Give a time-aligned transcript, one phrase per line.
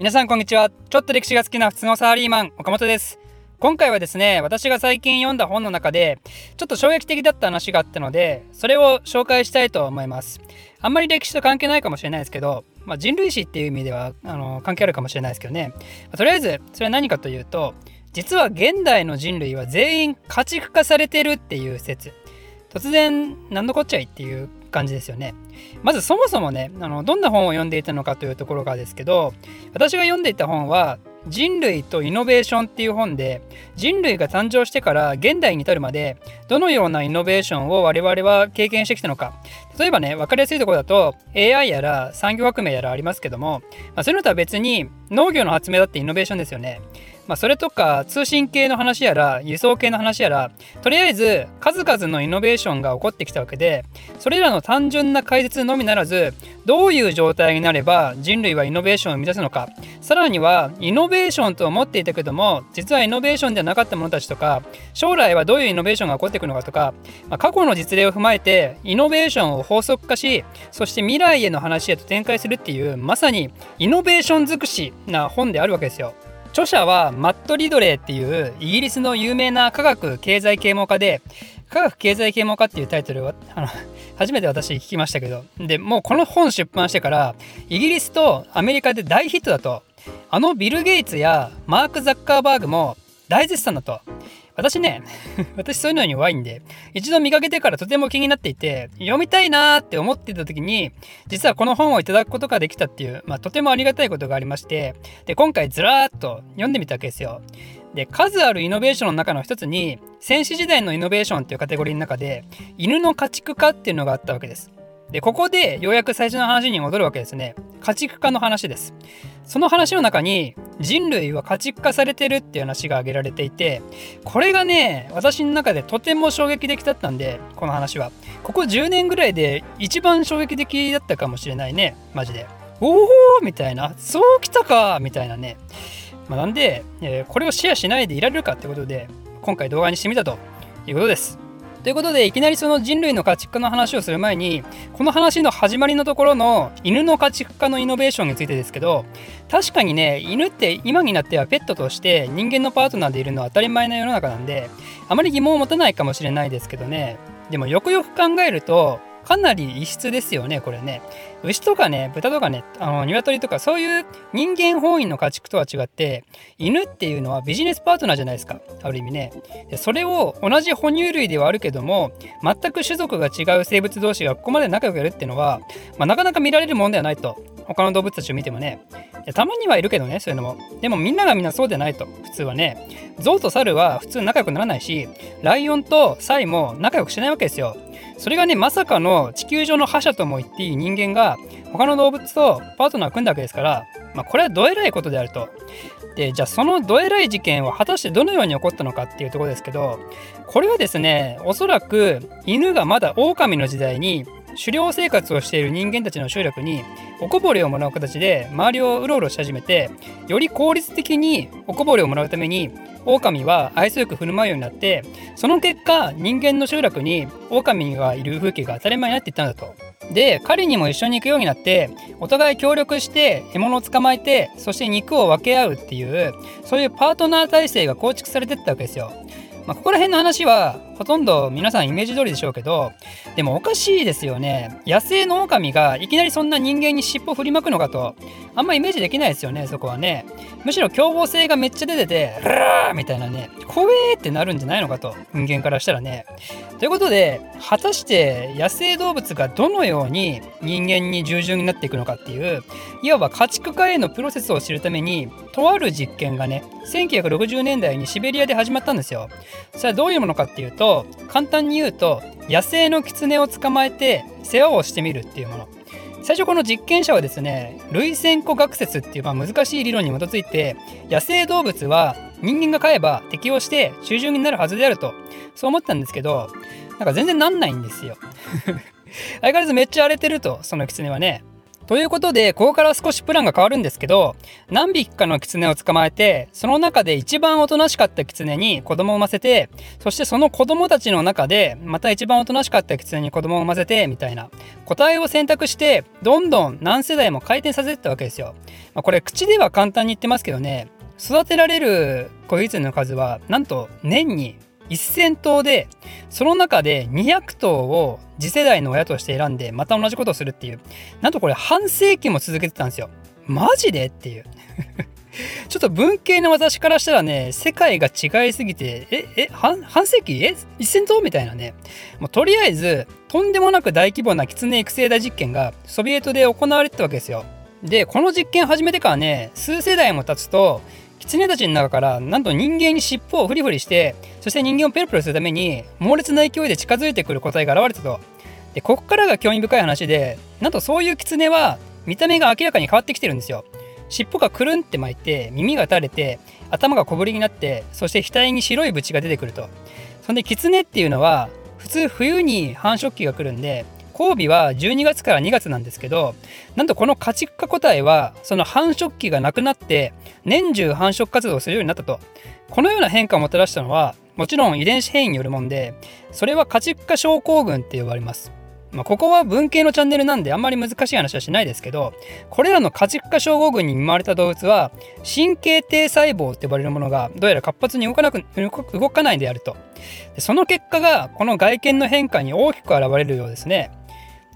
[0.00, 0.70] 皆さんこんにちは。
[0.70, 3.18] ちょっと歴史が好きな普通のサラリーマン岡本です。
[3.58, 6.18] 今回はですね私が最近読んだ本の中で
[6.56, 10.40] ちょっと衝撃的だった話があったのでそれを紹介したいと思います。
[10.80, 15.82] あんまり歴史と関係ないかもしれないですけど、まあ、人類史っていう意味ではあの関係あるかもしれないですけどね、ま
[16.12, 17.74] あ、とりあえずそれは何かというと
[18.14, 22.14] 実は現代の人類は全員家畜化されてるっていう説。
[22.70, 25.34] 突然何のこっちゃいっていう感じですよね。
[25.82, 29.34] まずそもそもねあのどんな本を読んでいたのかというところがですけど
[29.74, 30.98] 私が読んでいた本は
[31.28, 33.42] 「人類とイノベーション」っていう本で
[33.76, 36.16] 人類が誕生してから現代に至るまで
[36.48, 39.34] どのようなイノベーションを我々は経験してきたのか
[39.78, 43.62] 例えばね分かりやすいところだと AI やら産業革命やらありますけども、
[43.94, 46.80] まあ、そういうのとは別に農業の発明だってイノベーションですよね。
[47.30, 50.50] まあ、それとか通信系の話やら輸送系の話やら
[50.82, 53.84] とりあえず数々のイノベーションが起こってきたわけで
[54.18, 59.68] それらの単純な解説のみならずどういう状態になれば人類はイノベーションを生み出すのか
[60.00, 66.94] さらにはイノベーションと思っていたけども実はイノベーションではなかった者たちとか将来はどういうイノベーションが起こっていくのかとか、
[67.28, 76.12] まあ、過去の実例を踏まえてイノベーションを法則化しそして未来への話へと展開するっていうまさにイノベーション尽くしな本であるわけですよ。
[76.60, 81.22] 著者はマット・リドレーっていうイギリスの有名な科学経済啓蒙家で
[81.70, 83.68] 科学経済啓蒙家っていうタイトルは あの
[84.16, 87.34] 初めて私聞きましたけどでもうこの本出版してから
[87.70, 89.82] イギリスとアメリカで大ヒットだと。
[90.30, 92.96] あのビル・ゲイツやマーク・ザッカーバーグも
[93.30, 94.00] 大絶賛だと
[94.56, 95.02] 私ね、
[95.56, 96.60] 私そういうのに弱いんで、
[96.92, 100.92] 一度見かけてからとても気になっていて、読みたいなーって思ってた時に、
[101.28, 107.40] 実はこの本をいただくことができたっていう、まあ、とてもありがたいことがありまして、で、今回ずらーっと読んでみたわけですよ。
[107.94, 112.44] で、数あるイノベーションの中の一つに、戦士時代のイノベーションっていうカテゴリーの中で、
[112.76, 114.70] 犬の家畜化っていうのがあったわけです。
[115.12, 117.54] で、ここでようやく最初の話に戻るわけですね。
[117.80, 118.94] 家畜化の話です。
[119.44, 123.82] その話の中に人類は家畜化されてるっていう話が挙げられていて、
[124.24, 128.12] これがね、私の中でとても衝撃的だったんで、この話は。
[128.44, 132.46] ここ10年ぐらいで一番衝撃的だったかもしれないね、マジで。
[132.80, 133.08] おお
[133.42, 135.56] みたいな、そうきたかみたいなね。
[136.28, 139.08] まあ、なんで、えー、これをシェアしないでいられるかってことで、
[139.42, 140.38] 今回動画にしてみたと
[140.86, 141.49] いうことです。
[141.82, 149.06] ということでいきなりその人類の家畜化の話をする前にこの話の始まりのところの犬の家畜化のイノベーションについてですけど
[149.50, 154.68] 確かにね犬って今になってはペットとして人間のパートナーでいるのは当たり前な世の中なんで
[155.08, 157.16] あまり疑問を持たないかもしれないですけどね。
[157.50, 161.02] でもよくよく考えるとかなり異質ですよねこれね。
[161.42, 166.24] 牛とかね豚とかねあの鶏とかそういう人間本位の家畜とは違って
[166.58, 169.32] 犬っていうのはビジネスパートナーじゃないですかある意味ね。
[169.76, 175.60] それを同じ哺乳類ではあるけども全く種族が違う生物同士がここまで仲良くやるっていうのは、
[175.98, 177.36] まあ、なかなか見られるもんではないと。
[177.66, 178.80] 他の動物たちを見てもね。
[179.34, 180.58] たまにはいるけどねそういうのも。
[180.80, 183.14] でもみんながみんなそうでないと普通はね。
[183.18, 185.08] ゾウとサルは普通仲良くならないし
[185.42, 187.76] ライオンとサイも仲良くしないわけですよ。
[188.16, 191.36] それがねまさかの地球上の覇者とも言っていい人間が
[191.72, 195.48] 他の動物とパートナーを組んだわけですから、まあ、これはどえらいことであると。
[196.16, 200.00] でじゃあそのどえらい事件は果たしてどのように起こったのかっていうところですけど
[200.46, 204.26] これはですねおそらく犬がまだ狼の時代に
[204.58, 206.82] 狩猟生活をしている人間たちの集落に
[207.20, 209.90] おこぼれをもらう形で周りをうろうろし始めて
[210.28, 212.70] より効率的におこぼれをもらうために
[213.04, 215.04] 狼は愛想よく振る舞うようになって
[215.36, 219.74] その結果人間の集落に狼がいる風景が当たり前になっていったんだと。
[220.12, 226.34] で狩りにも一緒に行くようになってお互い協力して獲物を捕まえてそして肉を分け合うっていう
[226.64, 229.12] そういうパートナー体制が構築されてったわけですよ。
[229.66, 232.92] まあ、ここら辺の話はほとんど皆さんイメージ通りでしょうけど
[233.34, 234.82] でもおかしいですよね。
[234.86, 238.14] 野生の狼がいきなりそんな人間に尻尾振りまくのかと。
[238.54, 240.26] あんまイメージできないですよねそこはね。
[240.62, 243.48] むしろ凶暴性がめっちゃ出てて「ラー!」みたいなね。
[243.66, 246.26] 怖えってなるんじゃないのかと人間からしたらね。
[246.78, 252.62] ということで果たして野生動物がどのように人間に従順になっていくのかっていう
[253.02, 259.30] いわば家畜化へのプロセスを知るためにとある実験がね1960年代にシベリアで始まったんですよ。
[259.74, 260.89] それはどういうものかっていうと
[261.28, 265.68] 簡単に言うと野生のキツネを捕まえて世話をしてみるっていうもの。
[266.22, 270.76] 最初この実験者はですね類線個学説っていうまあ難しい理論に基づいて
[271.08, 275.14] 野生動物は人間が飼えば適応して従順になるはずであると
[275.54, 276.52] そう思ったんですけど
[276.92, 278.16] なんか全然なんないんですよ。
[279.40, 281.42] 相変わらずめっちゃ荒れてるとそのキツネはね。
[281.90, 284.36] ということで、ここから少しプランが変わるんですけど、
[284.70, 294.50] 何匹かのキツネを捕まえて、その中で一番おとなしかったキツネに子供を産ませて、そしてその子供たちの中で、また一番おとなしかったキツネに子供を産ませて、みたいな、
[294.84, 298.54] 個体を選択して、どんどん何世代も回転させてたわけですよ。
[298.94, 300.86] まあ、これ、口では簡単に言ってますけどね、
[301.18, 304.54] 育てられる子羊の数は、なんと年に
[304.94, 305.88] 1000頭で
[306.28, 310.80] その中で200頭を次世代の親として選んでまた同じことをするっていう。
[311.20, 313.10] なんとこれ半世紀も続けてたんですよ。
[313.46, 314.44] マジでっていう。
[315.68, 320.44] ちょっと文系の私からしたらね世界が違いすぎてええ半世紀？
[320.44, 321.74] え1000頭みたいなね。
[322.18, 327.44] もうとりあえずとんでもなく大規模な狐育成大実験がソビエトで行われてたわけですよ。
[327.82, 330.82] でこの実験始めてからね数世代も経つと
[331.20, 338.20] 狐たちの中からなんと人間に尻尾をフリフリしてそして人間をペロペロするために猛烈な勢いで近づいてくる個体が現れたと。
[338.74, 343.64] でここからが興味深い話でなんとそういう狐は見た目が明らかに変わってきてるんですよ。
[344.08, 346.40] 尻尾がくるんって巻いて耳が垂れて
[346.70, 349.68] 頭が小ぶりになってそして額に白いブチが出てくると。
[350.22, 353.84] そんで狐っていうのは普通冬に繁殖期が来るんで
[354.20, 356.34] 交尾は12月から2月なんですけど
[356.76, 360.12] なんとこの家畜化個体はその繁殖期がなくなって
[360.44, 362.20] 年中繁殖活動をするようになったと。
[362.70, 365.92] このような変化をもたらしたのはもちろん遺伝子変異によるもんで
[366.30, 368.52] それは家畜化症候群って呼ばれます。
[368.92, 372.12] まあ、ここは文系のチャンネルなんであんまり難しい話はしないですけど
[372.48, 378.44] これらの家畜化症候群に見舞われた動物は神経低細胞って呼ばれるものがどうやら活発に動かなく
[378.92, 379.76] 動かないであると。
[380.38, 383.92] その結果がこの外見の変化に大きく現れるようですね。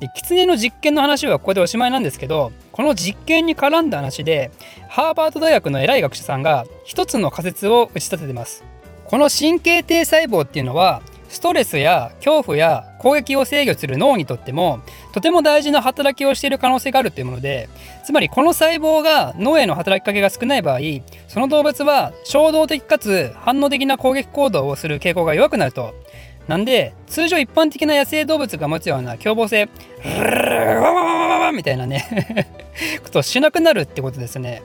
[0.05, 4.51] で狐の実験の話はここでおしまいなんですけどこの実験に絡んだ話で
[4.89, 8.65] ハーバード大学の偉い学者さんが一つの仮説を打ち立ててます。
[9.07, 14.81] この神経低細胞っていうのはストレスや恐怖や攻撃を制御する脳にとっても
[15.13, 17.69] とても大事な働きをしている可能性があるというもので
[18.05, 20.79] つまりこの細胞が脳への働きかけが少ない場合
[21.29, 25.95] その動物は衝動的かつ反応的な攻撃行動をする傾向が弱くなると。
[26.49, 29.69] なんで通常一般的な野生動物が持つような凶暴性
[31.55, 32.49] みたいなね
[33.03, 34.63] ことをしなくなるってことですね。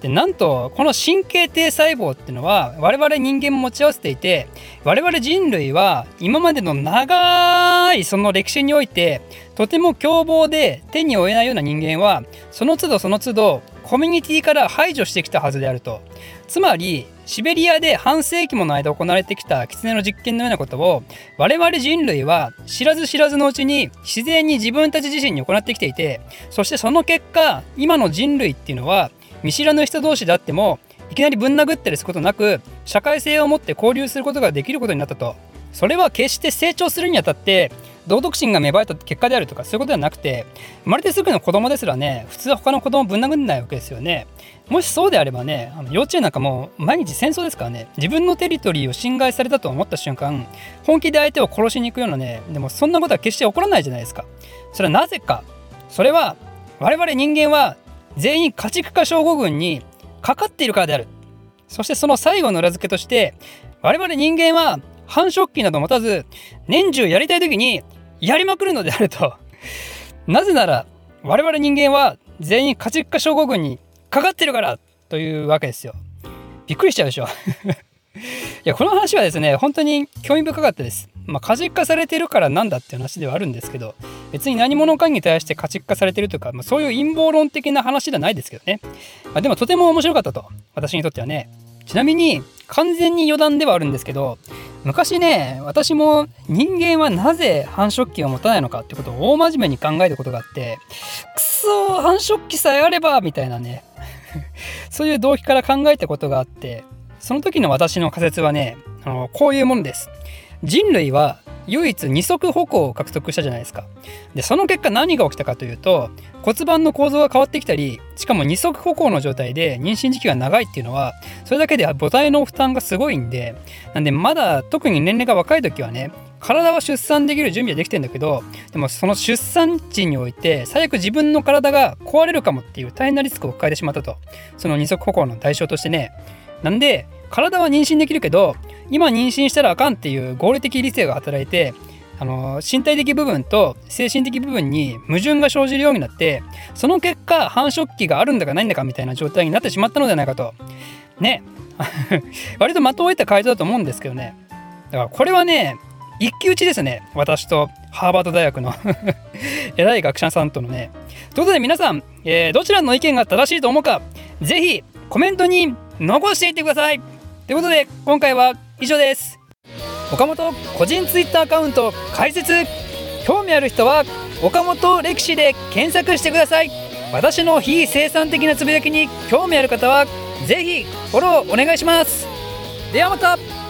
[0.00, 4.48] でなんとこの神経低細胞っていうのは我々人間も持ち合わせていて
[4.82, 9.20] 我々人類は今までの長いその歴史において
[9.54, 16.00] とても凶暴で手に負えないような人間はその都度その都度コミュニティから排除してきたはずであると。
[16.48, 21.02] つまりシベリアで半世紀もの間行われてきた狐の実験のようなことを
[21.36, 29.10] 我々人類は知らず知らずのうちに自然に自分たち自身に行ってきていてそしてその結果今の人類っていうのは
[29.42, 30.78] 見知らぬ人同士であっても
[31.10, 35.36] いきなりぶん殴ったりすることなく社会性を持って交流することができることになったと。
[35.72, 37.72] それは決して成長するにあたって
[38.06, 40.46] 道徳心が芽生えた結果であるとかそういうことではなくて
[40.84, 44.26] 生まれてすぐの子供ですらね普通は他の子供ぶん殴んないわけですよね。
[44.68, 50.46] もしそうであればね幼稚園なんかもう毎日戦争ですからね自分のテリトリーを侵害されたと思った瞬間
[50.84, 54.24] 本気で相手を殺しに行くようなねでもそんなことは決して起こらないじゃないですか。
[54.72, 55.44] それはなぜか。
[55.88, 56.36] それは
[56.80, 57.76] 我々人間は
[58.16, 59.82] 全員家畜化症候群に
[60.22, 61.06] かかっているからである。
[61.68, 63.34] そしてその最後の裏付けとして
[63.82, 64.78] 我々人間は
[65.12, 66.24] 繁殖期など持たず
[66.68, 67.82] 年中やりたい時に
[68.18, 69.34] やりまくるのであると。
[70.26, 70.86] なぜなら
[71.22, 73.78] 我々人間は全員家畜化症候群に
[74.08, 74.78] かかってるから
[75.10, 75.92] というわけですよ。
[76.66, 77.26] びっくりしちゃうでしょ。
[78.16, 78.18] い
[78.64, 81.10] やこの話はですね本当に興味深かったです。
[81.26, 83.94] まあ家畜化されてるからなんだっていう話ではあるんですけど
[84.32, 88.80] 別に何者かに対して家畜化されてるとか、まあ、そういう陰謀論的な話ではないですけどね、
[89.26, 91.50] まあ、でもとても面白かったと私にとってはね。
[91.84, 92.42] ちなみに
[92.72, 94.38] 完全に余談ではあるんですけど
[94.82, 100.78] 昔ね私も人間はなぜ繁殖期を持たないのかってことを大真面目に考えたことがあって
[101.36, 103.84] くそ繁殖期さえあればみたいなね
[104.90, 106.82] そういう動機から考えたことがあって
[107.20, 110.08] その時の私の仮説はねあのこういうものです。
[110.64, 113.84] 人類は唯一二足歩行を獲得したじゃないですか。
[114.34, 116.10] でその結果何が起きたかというと
[116.42, 121.12] 骨盤の構造が変わってきたりしかも二足歩行の状態で妊娠時期が長いっていうのは
[121.44, 123.54] それだけで母体の負担がすごいんで
[123.94, 128.42] なんでまだ特に年齢が若い時はね体は出産できる準備はできてんだけど
[128.72, 134.16] でもその出産地において最悪自分の体が壊れるかもっていう大変なリスクを抱えてしまったと。
[134.58, 136.12] その二足歩行の代償としてね。
[136.62, 138.54] なんで体は妊娠できるけど
[138.90, 141.74] 今妊娠したらあかんっていう合理的理性が働いて
[142.20, 146.42] あの身体的部分と精神的部分に矛盾が生じるようになって
[146.74, 150.54] その結果繁殖期があるんだかないんだかみたいな状態になってしまったのではないかと
[151.18, 151.42] ね
[152.60, 154.36] 割と的を得た回答だと思うんですけどね
[154.92, 155.76] だからこれはね
[156.20, 158.74] 一騎打ちですね私とハーバード大学の
[159.76, 160.90] 偉い学者さんとのね。
[161.34, 164.00] ということで皆さん、えー、どちらの意見が正しいと思うか、
[164.40, 167.00] ぜひコメントに残していってください。
[167.46, 169.38] ということで今回は以上です。
[170.12, 172.52] 岡本個人ツイッターアカウント開設。
[173.26, 174.04] 興味ある人は
[174.42, 176.70] 岡本歴史で検索してください。
[177.12, 180.06] 私の非生産的なつぶやきに興味ある方は
[180.46, 182.26] ぜひフォローお願いします。
[182.92, 183.61] ではまた。